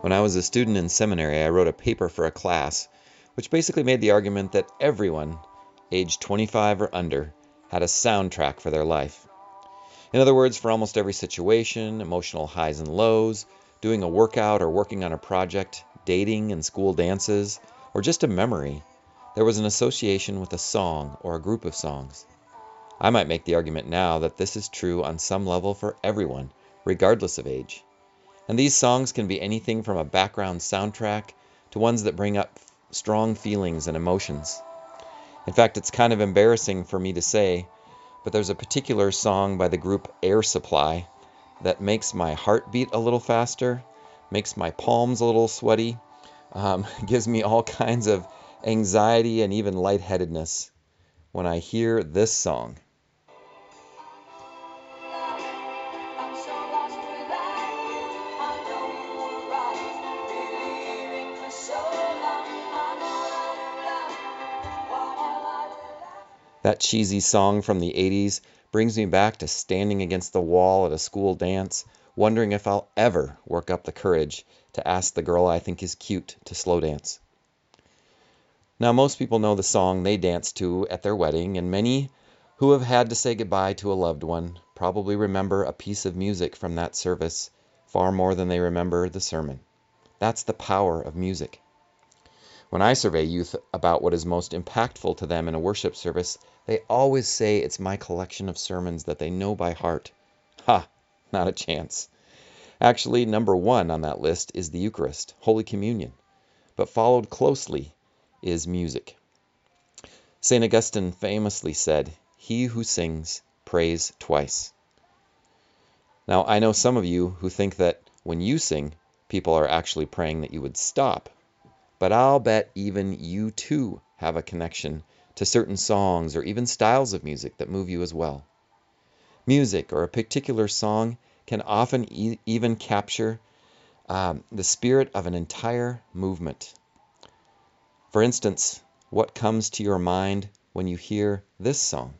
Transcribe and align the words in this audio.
When 0.00 0.12
I 0.12 0.20
was 0.20 0.34
a 0.34 0.42
student 0.42 0.76
in 0.76 0.88
seminary, 0.88 1.42
I 1.42 1.50
wrote 1.50 1.68
a 1.68 1.72
paper 1.72 2.08
for 2.08 2.24
a 2.24 2.32
class 2.32 2.88
which 3.34 3.50
basically 3.50 3.84
made 3.84 4.00
the 4.00 4.10
argument 4.10 4.50
that 4.52 4.68
everyone, 4.80 5.38
aged 5.90 6.20
25 6.20 6.82
or 6.82 6.94
under, 6.94 7.32
had 7.70 7.82
a 7.82 7.86
soundtrack 7.86 8.60
for 8.60 8.70
their 8.70 8.84
life. 8.84 9.26
In 10.12 10.20
other 10.20 10.34
words, 10.34 10.56
for 10.56 10.70
almost 10.70 10.96
every 10.96 11.12
situation, 11.12 12.00
emotional 12.00 12.46
highs 12.46 12.80
and 12.80 12.88
lows, 12.88 13.46
doing 13.80 14.02
a 14.02 14.08
workout 14.08 14.62
or 14.62 14.70
working 14.70 15.04
on 15.04 15.12
a 15.12 15.18
project, 15.18 15.84
dating 16.04 16.52
and 16.52 16.64
school 16.64 16.94
dances, 16.94 17.60
or 17.94 18.00
just 18.00 18.24
a 18.24 18.28
memory, 18.28 18.82
there 19.34 19.44
was 19.44 19.58
an 19.58 19.66
association 19.66 20.40
with 20.40 20.52
a 20.52 20.58
song 20.58 21.16
or 21.20 21.36
a 21.36 21.40
group 21.40 21.64
of 21.64 21.74
songs. 21.74 22.24
I 23.00 23.10
might 23.10 23.28
make 23.28 23.44
the 23.44 23.54
argument 23.54 23.88
now 23.88 24.20
that 24.20 24.36
this 24.36 24.56
is 24.56 24.68
true 24.68 25.04
on 25.04 25.18
some 25.18 25.46
level 25.46 25.74
for 25.74 25.96
everyone, 26.02 26.50
regardless 26.84 27.38
of 27.38 27.46
age. 27.46 27.84
And 28.48 28.58
these 28.58 28.74
songs 28.74 29.12
can 29.12 29.28
be 29.28 29.40
anything 29.40 29.82
from 29.82 29.98
a 29.98 30.04
background 30.04 30.60
soundtrack 30.60 31.30
to 31.70 31.78
ones 31.78 32.02
that 32.04 32.16
bring 32.16 32.36
up 32.36 32.58
strong 32.90 33.34
feelings 33.34 33.86
and 33.86 33.96
emotions. 33.96 34.60
In 35.48 35.54
fact, 35.54 35.78
it's 35.78 35.90
kind 35.90 36.12
of 36.12 36.20
embarrassing 36.20 36.84
for 36.84 36.98
me 36.98 37.14
to 37.14 37.22
say, 37.22 37.66
but 38.22 38.34
there's 38.34 38.50
a 38.50 38.54
particular 38.54 39.10
song 39.10 39.56
by 39.56 39.68
the 39.68 39.78
group 39.78 40.14
Air 40.22 40.42
Supply 40.42 41.08
that 41.62 41.80
makes 41.80 42.12
my 42.12 42.34
heart 42.34 42.70
beat 42.70 42.90
a 42.92 42.98
little 42.98 43.18
faster, 43.18 43.82
makes 44.30 44.58
my 44.58 44.72
palms 44.72 45.22
a 45.22 45.24
little 45.24 45.48
sweaty, 45.48 45.96
um, 46.52 46.86
gives 47.06 47.26
me 47.26 47.42
all 47.44 47.62
kinds 47.62 48.08
of 48.08 48.26
anxiety 48.62 49.40
and 49.40 49.54
even 49.54 49.72
lightheadedness 49.72 50.70
when 51.32 51.46
I 51.46 51.60
hear 51.60 52.02
this 52.02 52.30
song. 52.30 52.76
That 66.68 66.80
cheesy 66.80 67.20
song 67.20 67.62
from 67.62 67.80
the 67.80 67.94
80s 67.94 68.42
brings 68.72 68.98
me 68.98 69.06
back 69.06 69.38
to 69.38 69.48
standing 69.48 70.02
against 70.02 70.34
the 70.34 70.42
wall 70.42 70.84
at 70.84 70.92
a 70.92 70.98
school 70.98 71.34
dance, 71.34 71.86
wondering 72.14 72.52
if 72.52 72.66
I'll 72.66 72.88
ever 72.94 73.38
work 73.46 73.70
up 73.70 73.84
the 73.84 73.90
courage 73.90 74.44
to 74.74 74.86
ask 74.86 75.14
the 75.14 75.22
girl 75.22 75.46
I 75.46 75.60
think 75.60 75.82
is 75.82 75.94
cute 75.94 76.36
to 76.44 76.54
slow 76.54 76.78
dance. 76.78 77.20
Now, 78.78 78.92
most 78.92 79.18
people 79.18 79.38
know 79.38 79.54
the 79.54 79.62
song 79.62 80.02
they 80.02 80.18
danced 80.18 80.58
to 80.58 80.86
at 80.88 81.02
their 81.02 81.16
wedding, 81.16 81.56
and 81.56 81.70
many 81.70 82.10
who 82.56 82.72
have 82.72 82.82
had 82.82 83.08
to 83.08 83.16
say 83.16 83.34
goodbye 83.34 83.72
to 83.72 83.90
a 83.90 83.94
loved 83.94 84.22
one 84.22 84.58
probably 84.74 85.16
remember 85.16 85.64
a 85.64 85.72
piece 85.72 86.04
of 86.04 86.16
music 86.16 86.54
from 86.54 86.74
that 86.74 86.94
service 86.94 87.48
far 87.86 88.12
more 88.12 88.34
than 88.34 88.48
they 88.48 88.60
remember 88.60 89.08
the 89.08 89.20
sermon. 89.20 89.60
That's 90.18 90.42
the 90.42 90.52
power 90.52 91.00
of 91.00 91.16
music. 91.16 91.62
When 92.70 92.82
I 92.82 92.92
survey 92.92 93.24
youth 93.24 93.56
about 93.72 94.02
what 94.02 94.12
is 94.12 94.26
most 94.26 94.52
impactful 94.52 95.16
to 95.16 95.26
them 95.26 95.48
in 95.48 95.54
a 95.54 95.58
worship 95.58 95.96
service, 95.96 96.36
they 96.66 96.80
always 96.88 97.26
say 97.26 97.58
it's 97.58 97.78
my 97.78 97.96
collection 97.96 98.48
of 98.48 98.58
sermons 98.58 99.04
that 99.04 99.18
they 99.18 99.30
know 99.30 99.54
by 99.54 99.72
heart. 99.72 100.12
Ha! 100.66 100.86
Not 101.32 101.48
a 101.48 101.52
chance. 101.52 102.10
Actually, 102.78 103.24
number 103.24 103.56
one 103.56 103.90
on 103.90 104.02
that 104.02 104.20
list 104.20 104.52
is 104.54 104.70
the 104.70 104.78
Eucharist, 104.78 105.34
Holy 105.40 105.64
Communion, 105.64 106.12
but 106.76 106.90
followed 106.90 107.30
closely 107.30 107.94
is 108.42 108.66
music. 108.66 109.16
St. 110.42 110.62
Augustine 110.62 111.12
famously 111.12 111.72
said, 111.72 112.12
He 112.36 112.64
who 112.64 112.84
sings 112.84 113.40
prays 113.64 114.12
twice. 114.18 114.72
Now, 116.26 116.44
I 116.44 116.58
know 116.58 116.72
some 116.72 116.98
of 116.98 117.06
you 117.06 117.30
who 117.40 117.48
think 117.48 117.76
that 117.76 118.02
when 118.24 118.42
you 118.42 118.58
sing, 118.58 118.94
people 119.28 119.54
are 119.54 119.66
actually 119.66 120.06
praying 120.06 120.42
that 120.42 120.52
you 120.52 120.60
would 120.60 120.76
stop. 120.76 121.30
But 121.98 122.12
I'll 122.12 122.38
bet 122.38 122.70
even 122.74 123.12
you 123.18 123.50
too 123.50 124.00
have 124.16 124.36
a 124.36 124.42
connection 124.42 125.02
to 125.34 125.44
certain 125.44 125.76
songs 125.76 126.36
or 126.36 126.42
even 126.42 126.66
styles 126.66 127.12
of 127.12 127.24
music 127.24 127.58
that 127.58 127.68
move 127.68 127.88
you 127.88 128.02
as 128.02 128.14
well. 128.14 128.44
Music 129.46 129.92
or 129.92 130.02
a 130.02 130.08
particular 130.08 130.68
song 130.68 131.18
can 131.46 131.62
often 131.62 132.12
e- 132.12 132.38
even 132.46 132.76
capture 132.76 133.40
um, 134.08 134.44
the 134.52 134.64
spirit 134.64 135.10
of 135.14 135.26
an 135.26 135.34
entire 135.34 136.02
movement. 136.12 136.74
For 138.10 138.22
instance, 138.22 138.80
what 139.10 139.34
comes 139.34 139.70
to 139.70 139.82
your 139.82 139.98
mind 139.98 140.48
when 140.72 140.86
you 140.86 140.96
hear 140.96 141.44
this 141.58 141.80
song? 141.80 142.14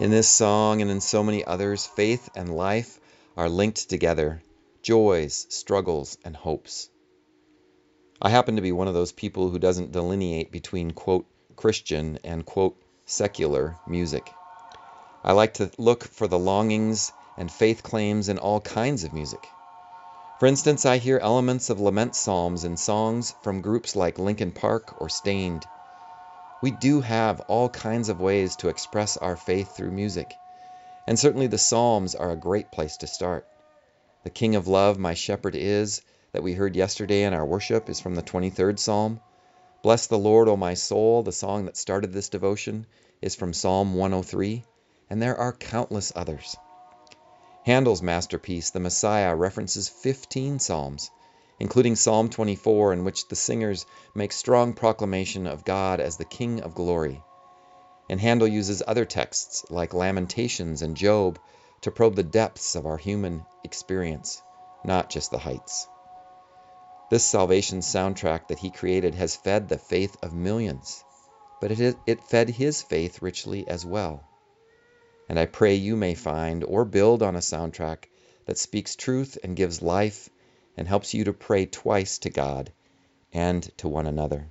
In 0.00 0.10
this 0.10 0.30
song 0.30 0.80
and 0.80 0.90
in 0.90 1.02
so 1.02 1.22
many 1.22 1.44
others, 1.44 1.84
faith 1.84 2.30
and 2.34 2.56
life 2.56 2.98
are 3.36 3.50
linked 3.50 3.90
together 3.90 4.40
joys, 4.80 5.46
struggles, 5.50 6.16
and 6.24 6.34
hopes. 6.34 6.88
I 8.22 8.30
happen 8.30 8.56
to 8.56 8.62
be 8.62 8.72
one 8.72 8.88
of 8.88 8.94
those 8.94 9.12
people 9.12 9.50
who 9.50 9.58
doesn't 9.58 9.92
delineate 9.92 10.50
between, 10.50 10.92
quote, 10.92 11.26
Christian 11.54 12.18
and, 12.24 12.46
quote, 12.46 12.78
secular 13.04 13.76
music. 13.86 14.32
I 15.22 15.32
like 15.32 15.52
to 15.54 15.70
look 15.76 16.04
for 16.04 16.26
the 16.26 16.38
longings 16.38 17.12
and 17.36 17.52
faith 17.52 17.82
claims 17.82 18.30
in 18.30 18.38
all 18.38 18.62
kinds 18.62 19.04
of 19.04 19.12
music. 19.12 19.46
For 20.38 20.46
instance, 20.46 20.86
I 20.86 20.96
hear 20.96 21.18
elements 21.18 21.68
of 21.68 21.78
lament 21.78 22.16
psalms 22.16 22.64
in 22.64 22.78
songs 22.78 23.34
from 23.42 23.60
groups 23.60 23.94
like 23.94 24.18
Linkin 24.18 24.52
Park 24.52 24.98
or 24.98 25.10
Staind. 25.10 25.66
We 26.62 26.70
do 26.70 27.00
have 27.00 27.40
all 27.40 27.70
kinds 27.70 28.10
of 28.10 28.20
ways 28.20 28.56
to 28.56 28.68
express 28.68 29.16
our 29.16 29.36
faith 29.36 29.74
through 29.74 29.92
music, 29.92 30.36
and 31.06 31.18
certainly 31.18 31.46
the 31.46 31.56
Psalms 31.56 32.14
are 32.14 32.30
a 32.30 32.36
great 32.36 32.70
place 32.70 32.98
to 32.98 33.06
start. 33.06 33.46
The 34.24 34.30
King 34.30 34.56
of 34.56 34.68
Love, 34.68 34.98
my 34.98 35.14
shepherd 35.14 35.56
is, 35.56 36.02
that 36.32 36.42
we 36.42 36.52
heard 36.52 36.76
yesterday 36.76 37.22
in 37.22 37.32
our 37.32 37.46
worship, 37.46 37.88
is 37.88 37.98
from 37.98 38.14
the 38.14 38.22
23rd 38.22 38.78
Psalm. 38.78 39.20
Bless 39.82 40.06
the 40.06 40.18
Lord, 40.18 40.48
O 40.48 40.56
my 40.58 40.74
soul, 40.74 41.22
the 41.22 41.32
song 41.32 41.64
that 41.64 41.78
started 41.78 42.12
this 42.12 42.28
devotion, 42.28 42.86
is 43.22 43.34
from 43.34 43.54
Psalm 43.54 43.94
103, 43.94 44.62
and 45.08 45.22
there 45.22 45.38
are 45.38 45.54
countless 45.54 46.12
others. 46.14 46.56
Handel's 47.64 48.02
masterpiece, 48.02 48.68
The 48.68 48.80
Messiah, 48.80 49.34
references 49.34 49.88
15 49.88 50.58
Psalms, 50.58 51.10
including 51.60 51.94
Psalm 51.94 52.30
24, 52.30 52.94
in 52.94 53.04
which 53.04 53.28
the 53.28 53.36
singers 53.36 53.84
make 54.14 54.32
strong 54.32 54.72
proclamation 54.72 55.46
of 55.46 55.64
God 55.64 56.00
as 56.00 56.16
the 56.16 56.24
King 56.24 56.62
of 56.62 56.74
glory. 56.74 57.22
And 58.08 58.18
Handel 58.18 58.48
uses 58.48 58.82
other 58.86 59.04
texts, 59.04 59.66
like 59.68 59.92
Lamentations 59.92 60.80
and 60.80 60.96
Job, 60.96 61.38
to 61.82 61.90
probe 61.90 62.16
the 62.16 62.22
depths 62.22 62.74
of 62.74 62.86
our 62.86 62.96
human 62.96 63.44
experience, 63.62 64.42
not 64.84 65.10
just 65.10 65.30
the 65.30 65.38
heights. 65.38 65.86
This 67.10 67.24
salvation 67.24 67.80
soundtrack 67.80 68.48
that 68.48 68.58
he 68.58 68.70
created 68.70 69.14
has 69.16 69.36
fed 69.36 69.68
the 69.68 69.78
faith 69.78 70.16
of 70.22 70.32
millions, 70.32 71.04
but 71.60 71.72
it, 71.72 71.98
it 72.06 72.24
fed 72.24 72.48
his 72.48 72.82
faith 72.82 73.20
richly 73.20 73.68
as 73.68 73.84
well. 73.84 74.24
And 75.28 75.38
I 75.38 75.44
pray 75.46 75.74
you 75.74 75.94
may 75.94 76.14
find 76.14 76.64
or 76.64 76.84
build 76.84 77.22
on 77.22 77.36
a 77.36 77.40
soundtrack 77.40 78.04
that 78.46 78.58
speaks 78.58 78.96
truth 78.96 79.36
and 79.44 79.54
gives 79.54 79.82
life 79.82 80.30
and 80.80 80.88
helps 80.88 81.12
you 81.12 81.24
to 81.24 81.32
pray 81.34 81.66
twice 81.66 82.16
to 82.16 82.30
God 82.30 82.72
and 83.34 83.70
to 83.76 83.86
one 83.86 84.06
another. 84.06 84.46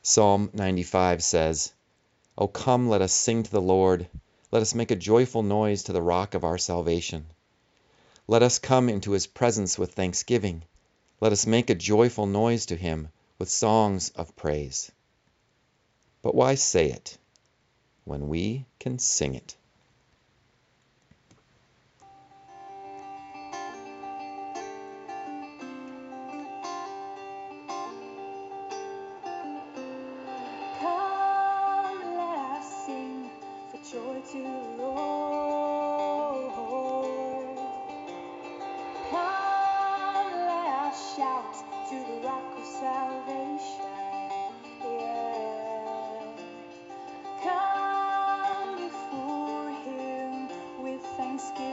Psalm 0.00 0.48
95 0.54 1.24
says, 1.24 1.72
O 2.38 2.46
come, 2.46 2.88
let 2.88 3.02
us 3.02 3.12
sing 3.12 3.42
to 3.42 3.50
the 3.50 3.60
Lord. 3.60 4.06
Let 4.52 4.62
us 4.62 4.76
make 4.76 4.92
a 4.92 4.96
joyful 4.96 5.42
noise 5.42 5.82
to 5.82 5.92
the 5.92 6.00
rock 6.00 6.34
of 6.34 6.44
our 6.44 6.56
salvation. 6.56 7.26
Let 8.28 8.44
us 8.44 8.60
come 8.60 8.88
into 8.88 9.10
his 9.10 9.26
presence 9.26 9.76
with 9.76 9.94
thanksgiving. 9.94 10.62
Let 11.20 11.32
us 11.32 11.48
make 11.48 11.68
a 11.68 11.74
joyful 11.74 12.26
noise 12.26 12.66
to 12.66 12.76
him 12.76 13.08
with 13.40 13.50
songs 13.50 14.10
of 14.10 14.36
praise. 14.36 14.92
But 16.22 16.36
why 16.36 16.54
say 16.54 16.92
it 16.92 17.18
when 18.04 18.28
we 18.28 18.66
can 18.78 19.00
sing 19.00 19.34
it? 19.34 19.56
to 34.32 34.38
the 34.38 34.92
Come, 39.10 40.32
let 40.32 40.68
us 40.86 41.16
shout 41.16 41.54
to 41.90 41.94
the 41.94 42.26
rock 42.26 42.58
of 42.58 42.66
salvation. 42.66 43.86
Yeah. 44.82 46.22
Come 47.44 48.76
before 48.88 49.70
Him 49.84 50.48
with 50.82 51.02
thanksgiving. 51.16 51.65